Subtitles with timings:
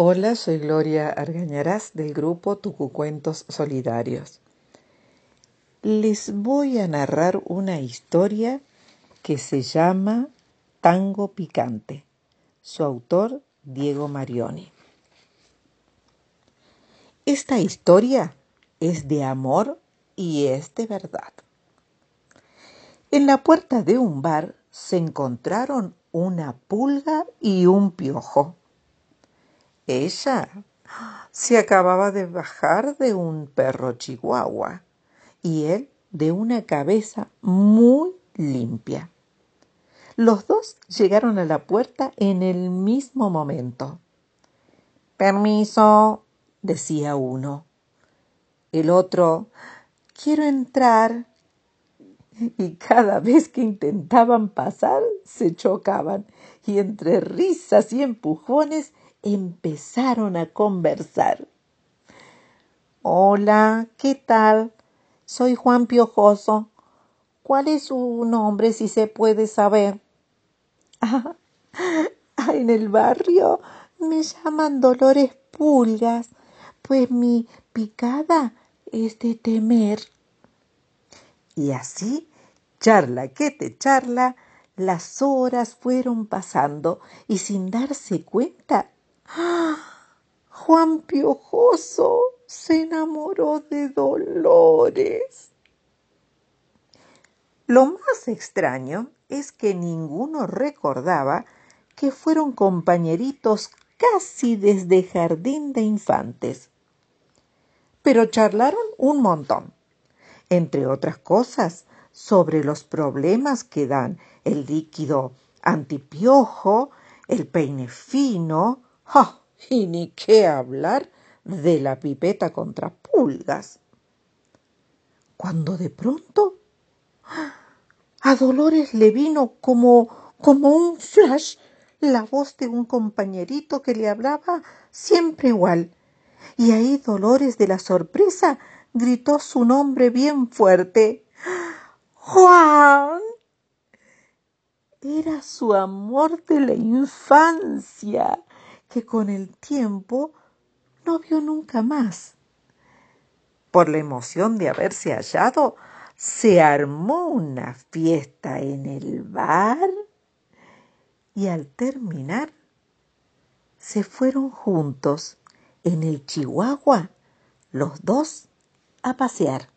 [0.00, 4.38] Hola, soy Gloria Argañarás del grupo Tucucuentos Solidarios.
[5.82, 8.60] Les voy a narrar una historia
[9.22, 10.28] que se llama
[10.80, 12.04] Tango Picante.
[12.62, 14.70] Su autor, Diego Marioni.
[17.26, 18.36] Esta historia
[18.78, 19.80] es de amor
[20.14, 21.32] y es de verdad.
[23.10, 28.57] En la puerta de un bar se encontraron una pulga y un piojo.
[29.88, 30.50] Ella
[31.30, 34.82] se acababa de bajar de un perro chihuahua
[35.42, 39.10] y él de una cabeza muy limpia.
[40.14, 43.98] Los dos llegaron a la puerta en el mismo momento.
[45.16, 46.22] Permiso,
[46.60, 47.64] decía uno.
[48.72, 49.48] El otro,
[50.12, 51.26] quiero entrar.
[52.58, 56.26] Y cada vez que intentaban pasar, se chocaban,
[56.66, 61.48] y entre risas y empujones empezaron a conversar.
[63.02, 64.72] Hola, ¿qué tal?
[65.24, 66.68] Soy Juan Piojoso.
[67.42, 70.00] ¿Cuál es su nombre si se puede saber?
[72.40, 73.60] Ah, en el barrio
[73.98, 76.28] me llaman Dolores Pulgas,
[76.82, 78.54] pues mi picada
[78.92, 80.00] es de temer.
[81.56, 82.28] Y así,
[82.80, 84.36] charla que te charla,
[84.76, 88.90] las horas fueron pasando y sin darse cuenta
[90.50, 95.50] Juan Piojoso se enamoró de Dolores.
[97.66, 101.44] Lo más extraño es que ninguno recordaba
[101.94, 106.70] que fueron compañeritos casi desde jardín de infantes.
[108.02, 109.74] Pero charlaron un montón,
[110.48, 116.90] entre otras cosas, sobre los problemas que dan el líquido antipiojo,
[117.26, 118.87] el peine fino,
[119.70, 121.10] y ni qué hablar
[121.44, 123.80] de la pipeta contra pulgas.
[125.36, 126.58] Cuando de pronto
[128.20, 131.56] a Dolores le vino como, como un flash
[132.00, 135.90] la voz de un compañerito que le hablaba siempre igual.
[136.56, 138.58] Y ahí Dolores de la sorpresa
[138.92, 141.24] gritó su nombre bien fuerte.
[142.14, 143.20] Juan.
[145.00, 148.44] Era su amor de la infancia
[148.88, 150.32] que con el tiempo
[151.04, 152.34] no vio nunca más.
[153.70, 155.76] Por la emoción de haberse hallado,
[156.16, 159.90] se armó una fiesta en el bar
[161.34, 162.52] y al terminar
[163.78, 165.38] se fueron juntos
[165.84, 167.10] en el Chihuahua
[167.70, 168.48] los dos
[169.02, 169.68] a pasear.